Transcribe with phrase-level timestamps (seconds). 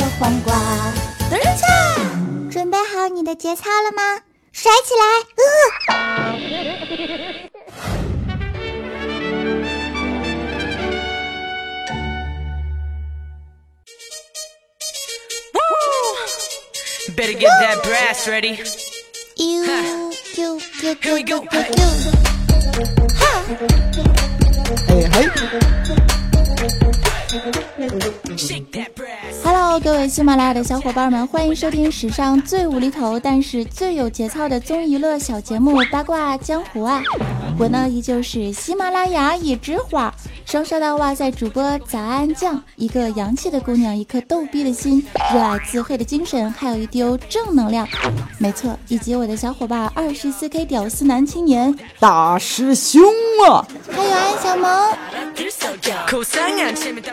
[0.00, 0.54] 着黄瓜，
[1.28, 1.66] 等一下，
[2.50, 4.22] 准备好你的节操了吗？
[4.50, 5.04] 甩起来！
[15.52, 15.60] 呃
[17.14, 18.56] Better get that brass ready.
[19.36, 19.68] 呦呦
[20.36, 21.44] 呦 Here 呦 we 呦 go.
[29.82, 37.02] 各位喜马拉雅的小伙伴们，欢迎收听史上最无厘头但是最有节操的综艺娱乐小节目《八卦江湖》啊！
[37.58, 40.09] 我呢依旧是喜马拉雅野之花，
[40.50, 45.00] 双刷的哇塞，主播早安酱，一个洋气的姑娘，一颗逗逼的心，
[45.32, 47.86] 热爱自慧的精神，还有一丢正能量。
[48.36, 53.00] 没错，以及我的小伙伴二十四 K 屌丝男青年大师兄
[53.48, 54.92] 啊，还有安小萌，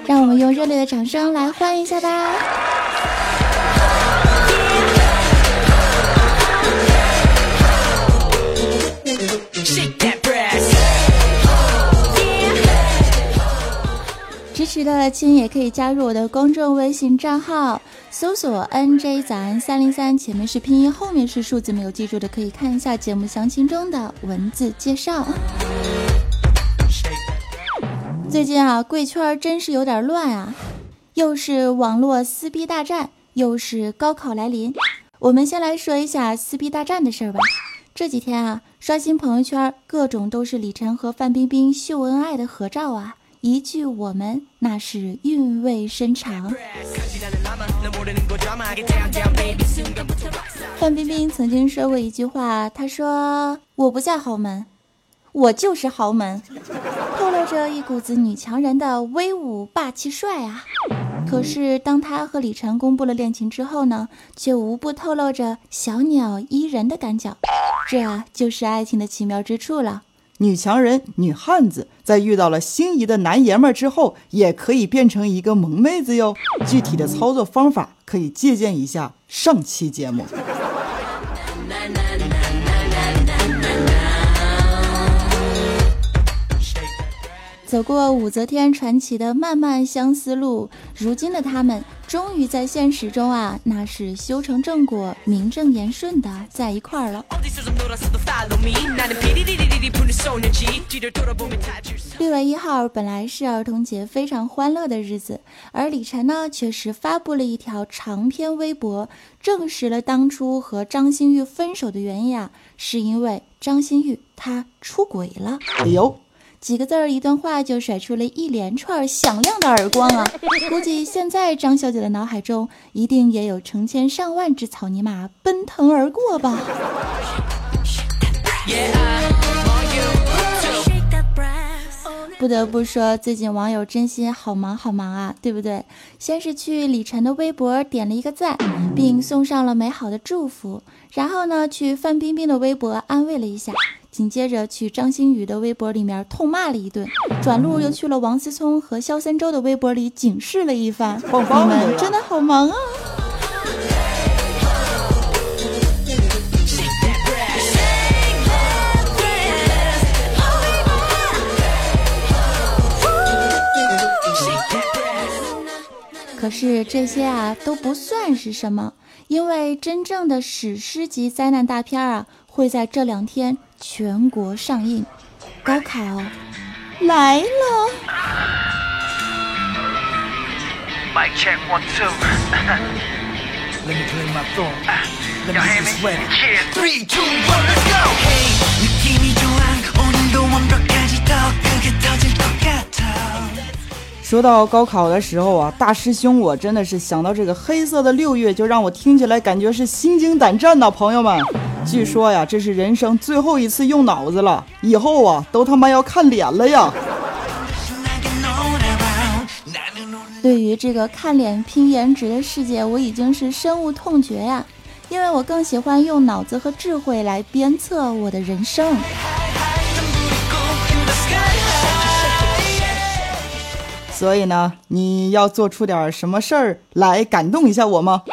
[0.07, 2.33] 让我们用热烈的掌声来欢迎一下吧。
[14.77, 25.27] 知道的亲也可以加入我的公众微信账号，搜索 NJ 早安三零三，前面是拼音，后面是数字，没有记住的可以看一下节目详情中的文字介绍。
[28.29, 30.53] 最近啊，贵圈真是有点乱啊，
[31.15, 34.75] 又是网络撕逼大战，又是高考来临。
[35.17, 37.39] 我们先来说一下撕逼大战的事儿吧。
[37.95, 43.15] 这几天啊，刷新朋友圈，各种都是李晨和范冰冰秀恩爱的合照啊。
[43.49, 46.53] 一句我们那是韵味深长。
[50.77, 54.65] 范冰冰曾经说过一句话，她说：“我不在豪门，
[55.31, 56.41] 我就是豪门。
[57.17, 60.65] ”透露着一股子女强人的威武霸气帅啊。
[61.25, 67.37] 可是当她和李晨公布了恋情之后呢，却无不透露着小鸟依人的感脚，
[67.87, 70.03] 这就是爱情的奇妙之处了。
[70.37, 76.35] 女强人、女汉子，在遇到了心仪的男爷们儿之后，也可以变成一个萌妹子哟。
[76.67, 80.23] 具体的操作方法可以借鉴一下上期节目。
[87.67, 97.25] 走过武则天传奇的漫漫相思路，如今的他们终于在现实中啊，那是修成正果、名正言顺的在一块儿了。
[102.17, 105.41] 六月一号本来是儿童节非常欢乐的日子，
[105.73, 109.09] 而李晨呢，却是发布了一条长篇微博，
[109.41, 115.59] 证实了当初和张馨予分手的原因啊，是因为张馨予她出轨了。
[115.79, 116.17] 哎呦，
[116.59, 120.25] 几个字儿一段话就甩出了一连串响亮的耳光啊！
[120.69, 126.59] 估计现在张小姐的脑海中一定也有成千上万只草泥马奔腾而过吧。
[132.39, 135.85] 不得不说，最近网友真心好忙好忙啊，对不对？
[136.19, 138.57] 先是去李晨的微博点了一个赞，
[138.95, 143.73] 并送上了美好的祝福，然后呢，去范冰冰的微博安慰了一下，
[144.17, 147.07] 紧接着去张馨予的微博里面痛骂了一顿，
[147.39, 151.21] 转路又去了王思聪和肖三周的微博里警示了一番。
[151.31, 152.75] 棒棒你们真的好忙啊.
[166.35, 168.93] 可是这些啊都不算是什么，
[169.27, 175.04] 因为真正的史诗级灾难大片啊会在这两天全国上映。
[175.62, 175.98] 高考
[177.00, 177.90] 来了，
[181.14, 182.08] Mic check one two.
[183.84, 184.72] Let me clear my throat.
[185.46, 186.08] Let me Y'all get hear this me?
[186.08, 186.22] ready.
[186.22, 186.62] Yeah.
[186.72, 188.02] Three, two, one, let's go.
[188.22, 188.46] Hey,
[188.80, 189.58] 느낌이 좋아.
[190.00, 193.02] 오늘도 완벽하지 더 크게 터질 것 같아.
[194.22, 201.38] 说到高考的时候啊，大师兄，我真的是想到这个黑色的六月，就让我听起来感觉是心惊胆战呐，朋友们。
[201.87, 206.93] 据说呀这是人生最后一次用脑子了以后啊都他妈要看脸了呀。
[210.41, 214.65] 对于这个看脸拼颜值的世界我已经是深恶痛绝呀
[215.09, 218.95] 因为我更喜欢用脑子和智慧来鞭策我的人生。
[224.11, 228.23] 所以呢你要做出点什么事儿来感动一下我吗？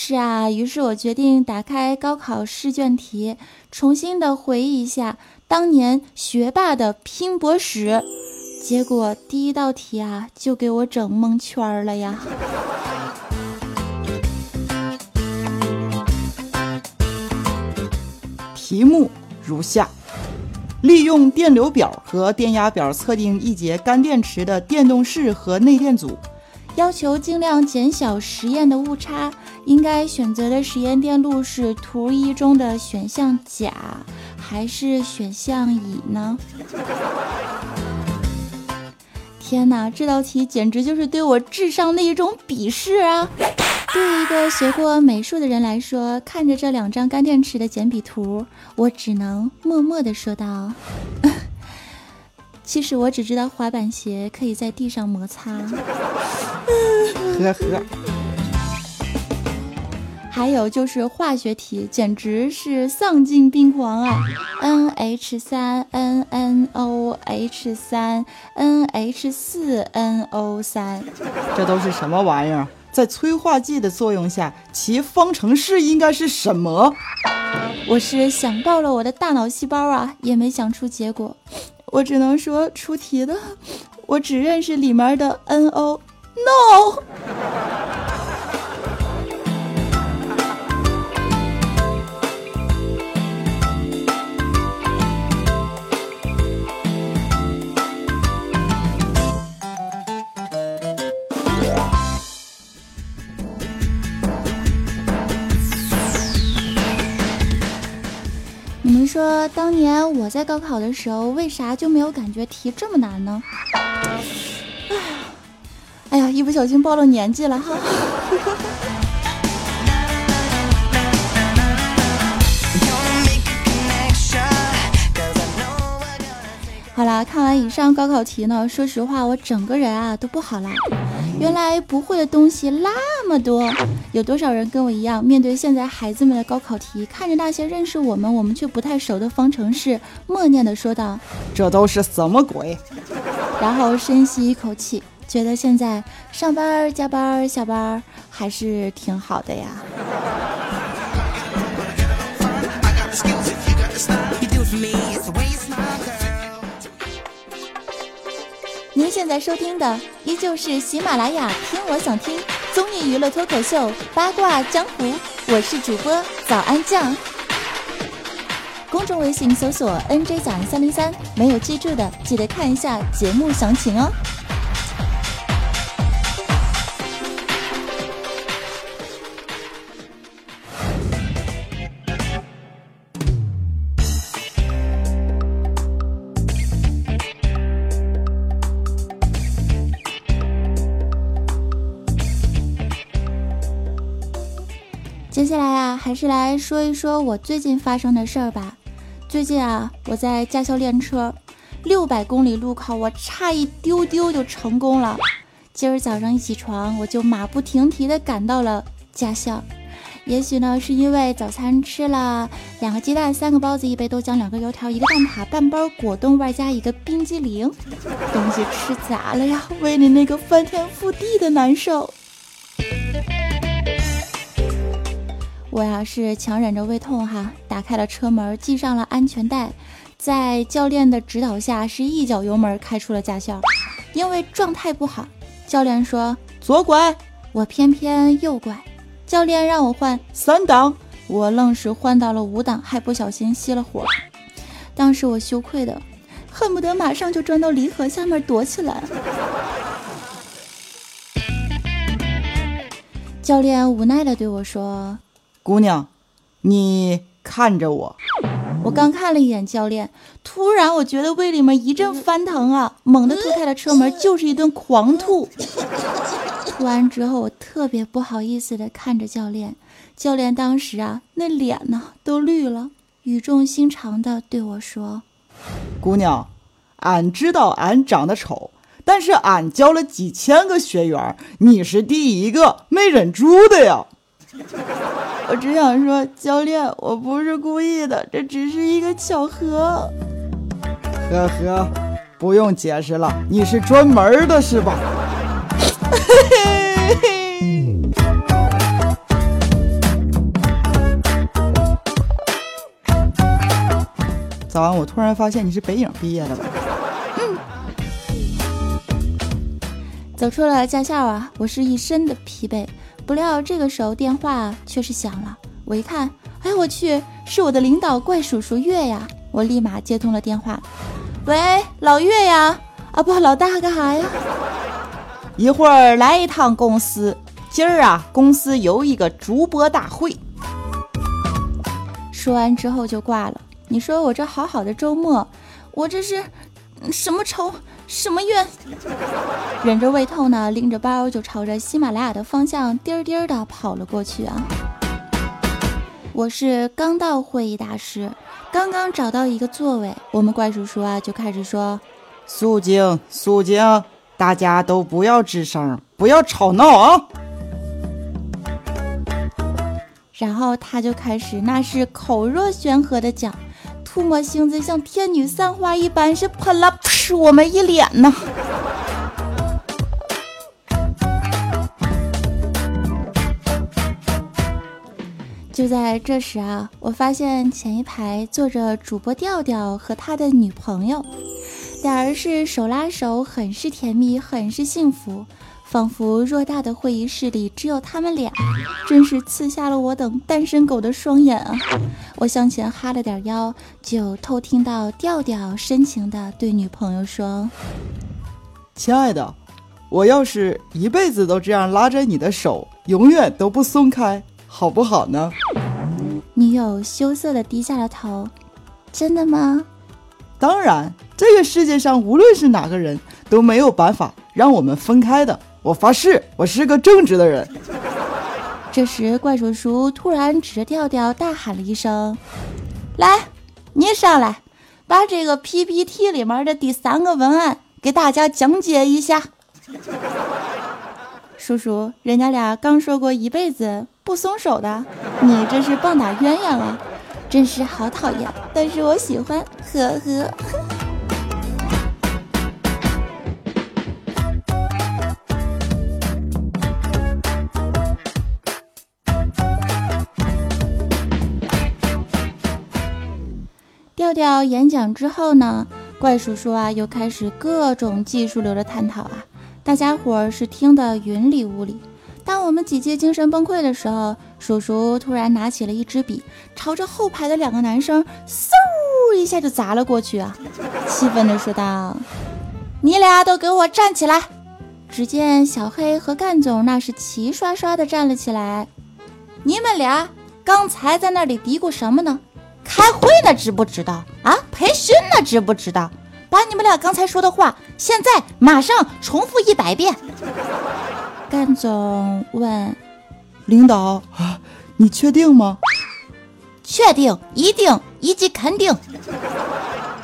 [0.00, 3.36] 是啊，于是我决定打开高考试卷题，
[3.72, 5.18] 重新的回忆一下
[5.48, 8.00] 当年学霸的拼搏史。
[8.62, 12.20] 结果第一道题啊，就给我整蒙圈了呀。
[18.54, 19.10] 题目
[19.44, 19.88] 如下：
[20.80, 26.16] 利用电流表和电压表测定一节干电池的电动势和内电阻。
[26.76, 29.32] 要求尽量减小实验的误差，
[29.64, 33.72] 应该选择的实验电路是图一中的选项甲
[34.36, 36.38] 还是选项乙呢？
[39.40, 43.28] 天哪，这道题简直就是对我智商的一种鄙视啊！
[43.92, 48.44] 对一个学过美术的人来说，看着这两张干电池的简笔图，
[48.76, 50.70] 我只能默默地说道。
[52.68, 57.82] 其实我只知道滑板鞋可以在地上摩擦，呵呵。
[60.30, 64.22] 还有就是化学题，简直是丧尽病狂啊
[64.60, 71.02] ！N H 三 N N O H 三 N H 四 N O 三，
[71.56, 72.68] 这都是什么玩意儿？
[72.92, 76.94] 在催化剂的作用下，其方程式应该是什么？
[77.88, 81.34] 我是想爆了我的大脑细胞啊，也没想出结果。
[81.90, 83.34] 我只能说出题的，
[84.06, 86.00] 我只认识里面的 N O
[86.34, 87.02] No。
[109.18, 113.42] 说，当年我在高考的时候，为啥就没有感觉题这么难呢？
[116.10, 117.76] 哎呀，一不小心暴露年纪了哈。
[127.08, 130.70] 啦，看完以上高考题呢，说实话，我整个人啊都不好啦。
[131.40, 133.66] 原来不会的东西那么多，
[134.12, 141.18] 有多少人跟我一样，面对现在孩子们的高考题，看着那些认识我们，我们却不太熟的方程式，默念的说道
[141.56, 142.76] ：“这都是什么鬼？”
[143.58, 149.66] 然后深吸一口气，觉得现在上班、加班、下班还是挺好的呀。
[158.98, 162.36] 您现在收听的依旧是喜马拉雅听我想听
[162.74, 165.14] 综艺娱乐脱口秀八卦江湖，
[165.46, 167.16] 我是主播早安酱。
[168.90, 174.10] 公众微信搜索 “nj 早安三零三”，没有记住的记得看一下节目详情哦。
[196.08, 198.74] 还是来说一说我最近发生的事儿吧。
[199.28, 201.34] 最近啊，我在驾校练车，
[201.84, 205.18] 六百公里路考，我差一丢丢就成功了。
[205.74, 209.62] 今儿早上一起床，我就马不停蹄地赶到了驾校。
[210.24, 212.48] 也许呢，是因为早餐吃了
[212.80, 217.70] 两个鸡蛋、三个包子、一杯豆浆、两个油条、一个蛋挞、半包果冻，外加一个冰激凌，
[218.32, 222.14] 东西吃砸了呀，胃里那个翻天覆地的难受。
[225.78, 229.70] 我呀是强忍着胃痛哈，打开了车门，系上了安全带，
[230.16, 233.60] 在教练的指导下，是一脚油门开出了驾校。
[234.12, 235.24] 因为状态不好，
[235.68, 237.14] 教练说左拐，
[237.52, 238.76] 我偏偏右拐。
[239.24, 240.92] 教练让我换三档，
[241.28, 244.04] 我愣是换到了五档，还不小心熄了火。
[244.96, 246.02] 当时我羞愧的
[246.50, 249.00] 恨不得马上就钻到离合下面躲起来。
[253.40, 255.16] 教练无奈的对我说。
[255.68, 256.06] 姑娘，
[256.62, 258.16] 你看着我。
[258.84, 260.08] 我刚看了一眼教练，
[260.42, 265.46] 突然我觉得胃里面一阵翻腾啊，猛地推开了车门，就是一顿狂吐。
[266.64, 269.76] 吐完之后，我特别不好意思的看着教练，
[270.16, 272.88] 教练当时啊，那脸呢都绿了，
[273.24, 275.20] 语重心长的对我说
[276.00, 276.48] ：“姑娘，
[277.00, 278.70] 俺知道俺长得丑，
[279.04, 284.06] 但是俺教了几千个学员，你是第一个没忍住的呀。”
[285.50, 290.10] 我只想说，教练，我不是故意的，这只是一个巧合。
[291.30, 291.88] 呵呵，
[292.38, 294.94] 不用解释了，你是专门的是吧？
[304.68, 306.64] 早安，我突然发现你是北影毕业的吧？
[310.36, 312.86] 走出了驾校啊，我是一身的疲惫。
[313.28, 315.54] 不料这个时候电话却是响了，
[315.84, 316.30] 我一看，
[316.62, 319.28] 哎我去，是我的领导怪叔叔月呀！
[319.52, 320.80] 我立马接通了电话，
[321.44, 322.80] 喂，老岳呀，
[323.12, 324.24] 啊不，老大干啥呀？
[325.58, 327.36] 一会儿来一趟公司，
[327.68, 330.34] 今儿啊，公司有一个主播大会。
[332.32, 333.60] 说完之后就挂了。
[333.88, 335.46] 你说我这好好的周末，
[335.92, 336.42] 我这是
[337.12, 337.70] 什么仇
[338.08, 338.66] 什么怨？
[339.84, 344.56] 忍着胃痛呢，拎着包就朝着喜马拉雅的方向颠颠的跑了过去啊！
[346.32, 348.32] 我是刚到会议大师，
[348.72, 352.00] 刚刚找到一个座位，我们怪叔叔啊就开始说
[352.46, 354.02] ：“肃静，肃静，
[354.38, 357.20] 大家都不要吱声，不要吵闹啊！”
[360.32, 363.54] 然后他就开始那是口若悬河的讲，
[364.18, 368.34] 吐沫星子像天女散花一般，是喷了噗 我们一脸呢。
[375.72, 381.24] 就在这时啊，我发现前一排坐着主播调调和他的女朋友，
[382.02, 385.46] 俩人是手拉手，很是甜蜜，很是幸福，
[385.90, 388.52] 仿佛偌大的会议室里只有他们俩，
[389.08, 391.74] 真是刺瞎了我等单身狗的双眼啊！
[392.36, 397.70] 我向前哈了点腰，就偷听到调调深情地对女朋友说
[398.96, 399.54] ：“亲爱的，
[400.10, 405.50] 我要是一辈子都这样拉着你的手，永远都不松开。”好不好呢？
[406.52, 408.46] 女友羞涩地低下了头。
[409.10, 409.82] 真的吗？
[410.58, 413.18] 当然，这个世界上无论是哪个人
[413.48, 415.58] 都没有办法让我们分开的。
[415.82, 417.68] 我发誓，我是个正直的人。
[418.90, 422.36] 这时，怪叔叔突然指着调调大喊了一声
[423.16, 423.48] ：“来，
[423.92, 424.60] 你上来，
[425.06, 429.42] 把这个 PPT 里面的第三个文案给大家讲解一下。
[431.56, 434.06] ”叔叔，人家俩刚说过一辈子。
[434.24, 435.06] 不松手的，
[435.40, 436.98] 你这是棒打鸳鸯啊！
[437.48, 440.97] 真是好讨厌，但是我喜欢，呵呵。
[454.28, 455.86] 调调演讲之后呢，
[456.18, 459.44] 怪叔叔啊又开始各种技术流的探讨啊，
[459.82, 461.98] 大家伙儿是听得云里雾里。
[462.44, 466.42] 当我们几届精神崩溃的时候，叔叔突然拿起了一支笔，
[466.76, 470.54] 朝着后排的两个男生，嗖一下就砸了过去啊！
[471.08, 472.14] 气愤地说道
[473.00, 474.42] ：“你俩都给我站起来！”
[475.08, 478.88] 只见小黑和干总那是齐刷刷的站了起来。
[479.62, 480.28] 你们俩
[480.64, 482.40] 刚才在那里嘀咕什么呢？
[482.88, 484.56] 开会呢，知不知道啊？
[484.72, 486.10] 培训呢，知不知道？
[486.48, 490.16] 把你们俩刚才说的话，现在马上重复一百遍。
[491.50, 492.96] 干总问
[493.66, 494.58] ：“领导啊，
[494.96, 495.76] 你确定吗
[496.82, 498.96] ？”“确定，一定，以及肯定。”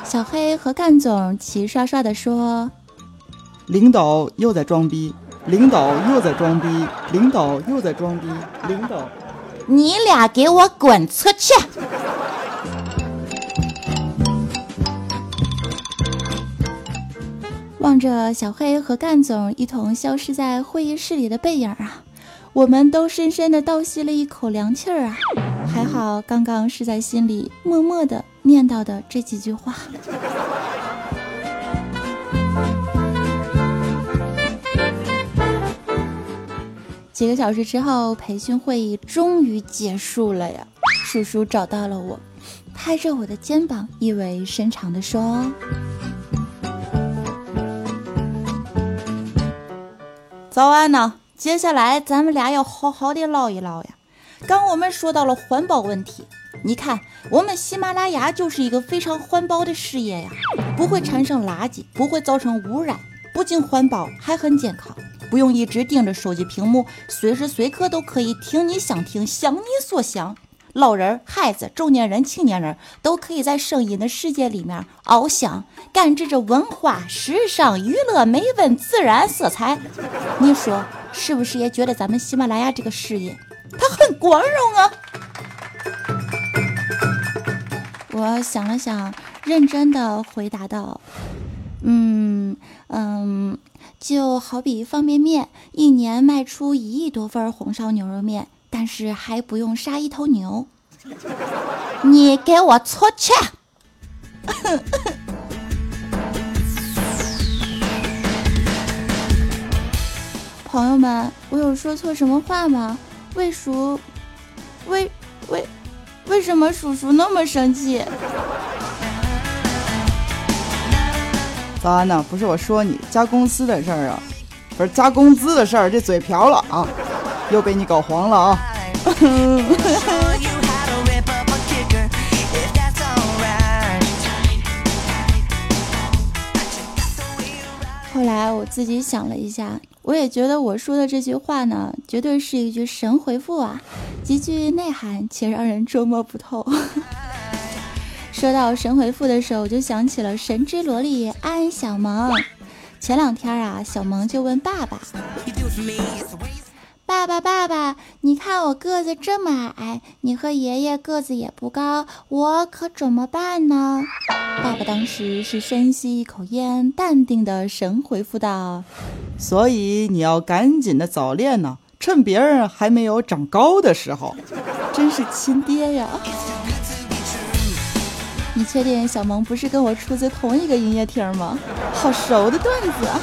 [0.03, 2.71] 小黑和干总齐刷刷地说
[3.67, 5.13] ：“领导又在装逼，
[5.45, 6.67] 领导又在装逼，
[7.11, 8.27] 领导又在装逼，
[8.67, 9.07] 领导，
[9.67, 11.53] 你俩给我滚出去！”
[17.85, 22.03] 望着小黑和干总一同消失在会议室里的背影啊，
[22.51, 25.15] 我们都深深的倒吸了一口凉气儿啊！
[25.67, 29.75] 还好刚刚是在心里默默的念叨的这几句话。
[37.13, 40.65] 几个小时之后，培训会议终于结束了呀！
[41.03, 42.19] 叔叔找到了我，
[42.73, 45.45] 拍着我的肩膀，意味深长的说。
[50.55, 53.89] 早安呢，接下来咱们俩要好好的唠一唠呀。
[54.47, 56.25] 刚我们说到了环保问题，
[56.63, 60.29] 你看我们喜马拉雅就是一个非常环保的事业呀，
[60.77, 62.97] 不会产生垃圾，不会造成污染，
[63.33, 64.95] 不仅环保还很健康，
[65.29, 70.37] 不用一直盯着手机屏幕，随时随刻都可以听你想听，想你所想。
[70.75, 75.63] 老人、孩子、中年人、青年人都可以在声音的世界里面翱翔，
[75.93, 79.79] 感知着文化、时尚、娱乐、美文、自然色彩。
[80.39, 83.37] 你说是不是也觉得咱们喜马拉雅这个事业
[83.79, 84.91] 它很光荣啊？
[88.11, 89.13] 我想了想，
[89.45, 90.99] 认真的回答道
[91.83, 93.57] ：“嗯嗯，
[93.97, 100.67] 就好比方便面，一年卖出一亿多份红烧牛肉面。”但是还不用杀一头牛，
[102.03, 103.31] 你给我出去！
[110.65, 112.97] 朋友们，我有说错什么话吗？
[113.35, 113.97] 为叔，
[114.89, 115.09] 为
[115.47, 115.65] 为
[116.27, 118.03] 为什么叔叔那么生气？
[121.81, 124.19] 早安呐，不是我说你加公司的事儿啊，
[124.75, 126.85] 不是加工资的事儿，这嘴瓢了啊，
[127.51, 128.59] 又被你搞黄了啊！
[138.13, 143.81] 后来我自己想了一下，我也觉得我说的这句话呢，绝对是一句神回复啊，
[144.23, 146.65] 极具内涵且让人捉摸不透。
[148.31, 152.31] 说到神回复的时候，我就想起了神之萝莉安小萌。
[152.99, 154.97] 前两天啊，小萌就问爸爸
[157.27, 164.03] 爸爸，爸爸，你看我个子这么矮，你和爷爷个子也不高，我可怎么办呢？
[164.61, 168.83] 爸爸当时是深吸一口烟，淡定的神回复道
[169.39, 174.35] 所以你要赶紧的早恋呐，趁别人还没有长高的时候。
[174.93, 176.07] ：“真是亲爹呀！”
[178.53, 181.57] 你确定小萌不是跟我出自同一个营业厅吗？
[181.91, 183.19] 好熟的段子啊！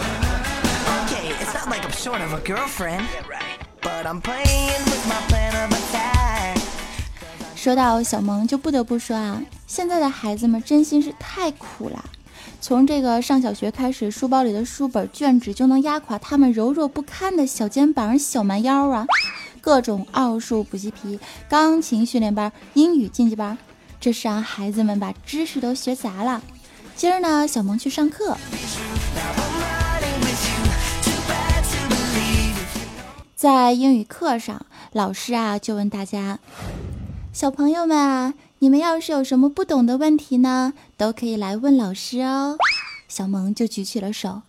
[7.54, 12.04] 说到小萌，就不得不说啊，现在的孩子们真心是太苦了。
[12.60, 19.06] 从这个上小学开始，书包里的书本、卷纸就能压垮他们柔弱不堪的小肩膀、小蛮腰啊！
[19.60, 23.56] 各种奥数补习皮、钢琴训练班、英语竞技班，
[24.00, 26.42] 这是让孩子们把知识都学杂了。
[26.96, 28.36] 今儿呢，小萌去上课，
[33.42, 36.38] 在英语课上，老师啊就问大家
[37.34, 42.56] ：“小朋友们啊，你们要是有什么不懂的问题呢，都可以来问老师哦。”
[43.10, 44.43] 小萌就举起了手。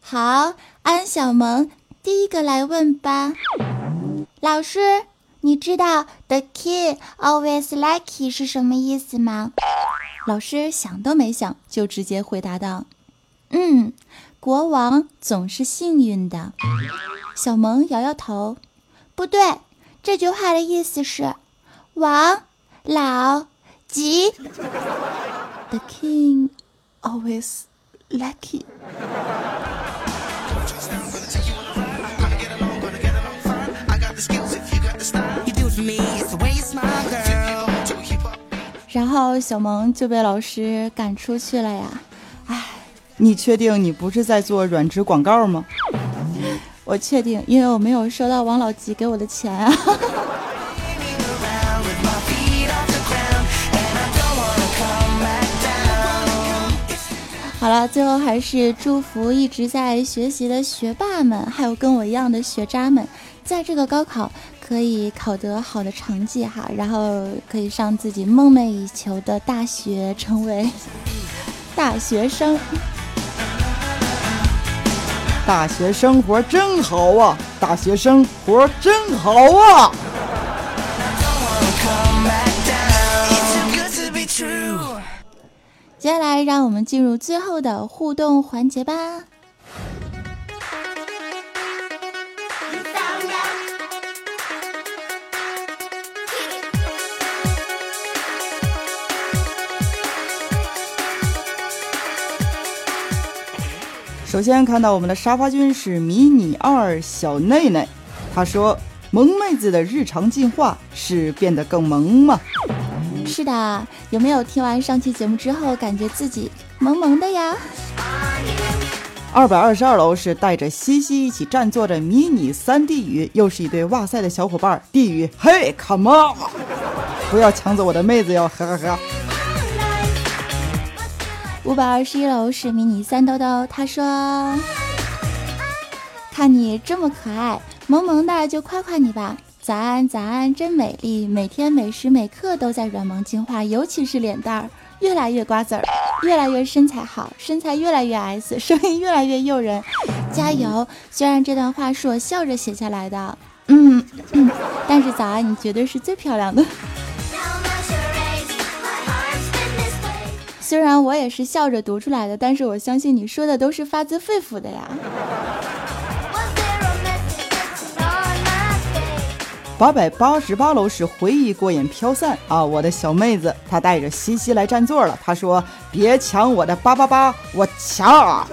[0.00, 1.70] 好，安小萌
[2.02, 3.34] 第一个来问吧。
[4.40, 4.80] 老师，
[5.42, 9.52] 你知道 “the kid always lucky” 是什么意思吗？
[10.26, 12.86] 老师想都没想就直接回答道
[13.52, 13.92] ：“嗯，
[14.40, 16.54] 国王总是幸运的。”
[17.40, 18.56] 小萌摇摇头，
[19.14, 19.40] 不对，
[20.02, 21.36] 这句话的意思是
[21.94, 22.42] 王
[22.82, 23.46] 老
[23.86, 24.32] 吉。
[25.70, 26.48] The king
[27.00, 27.60] always
[28.10, 28.64] lucky。
[38.88, 42.00] 然后小萌就被老师赶出去了呀。
[42.48, 42.64] 哎
[43.18, 45.64] 你确定你不是在做软植广告吗？
[46.88, 49.70] 我确定，因为我没有收到王老吉给我的钱啊。
[57.60, 63.06] 好了，最后还是祝福一直在学习的学霸们，还有跟我一样的学渣们，
[63.44, 70.70] 在这个高考可以考得好的成绩哈，然后可以上自己梦寐以求的大学，成为
[71.76, 72.58] 大学生。
[75.48, 77.34] 大学生活真好啊！
[77.58, 79.90] 大学生活真好啊！
[85.98, 88.92] 接下来，让我们进入最后的互动环节吧。
[104.28, 107.88] 首先看到我们的沙发君是迷你二小内内，
[108.34, 108.78] 他说
[109.10, 112.38] ：“萌妹子的日常进化是变得更萌吗？
[113.24, 117.56] 是的，有没有听完上期节目之后，感觉自己萌萌的呀？
[119.32, 124.82] 二百二十二楼是带着西西一起占座的迷你三 D 语，又是一对哇塞的小伙伴。
[124.92, 126.36] 地语，嘿，come on，
[127.30, 128.98] 不要抢走我的妹子哟，呵呵呵。
[131.68, 134.02] 五百二十一楼是迷你三兜兜，他说
[136.32, 139.36] ：“看你这么可爱，萌萌的就夸夸你吧。
[139.60, 145.84] 早安，早安，真美丽，每天每时每刻都在软萌进化，尤其是脸蛋儿越来越瓜子儿，
[146.22, 149.84] 越来越身材好，身材越来越 S，声音越来越诱人，
[150.32, 150.88] 加油！
[151.10, 154.02] 虽然这段话是我笑着写下来的，嗯，
[154.32, 154.50] 嗯
[154.88, 156.64] 但是早安，你绝对是最漂亮的。”
[160.68, 164.86] 虽然我也是笑着读出来的，但是我相信你说的都是发自肺腑的呀。
[169.78, 172.62] 八百八十八楼是回忆过眼飘散啊！
[172.62, 175.18] 我的小妹子，她带着西西来占座了。
[175.24, 178.46] 她说：“别抢我的八八八，我抢啊！”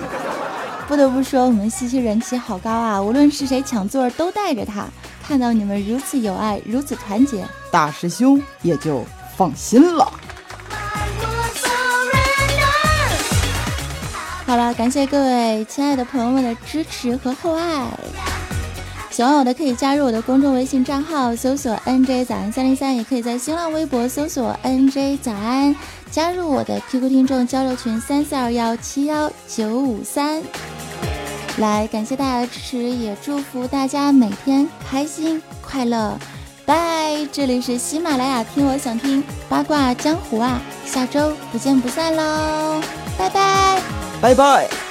[0.88, 3.02] 不得不说，我们西西人气好高啊！
[3.02, 4.86] 无论是谁抢座儿都带着她。
[5.22, 9.04] 看到你们如此有爱，如此团结，大师兄也就
[9.36, 10.10] 放心了。
[14.46, 17.88] 好了，感谢各位亲爱的朋友们的支持和厚爱。
[19.10, 25.76] 喜欢我的可以加入我的公众微信账号，搜索 “nj 早安三零三”，也可以在新浪微博搜索 “nj 早安”，
[26.12, 30.44] 加入我的 QQ 听众交流群三四二幺七幺九五三。
[31.58, 36.20] 来，感谢大家的支持，也祝福大家每天开心快乐。
[36.66, 42.82] 拜，这里是喜马拉雅，听我想听八卦江湖啊，下周不见不散喽，
[43.18, 44.05] 拜拜。
[44.26, 44.68] 拜拜。
[44.68, 44.85] 一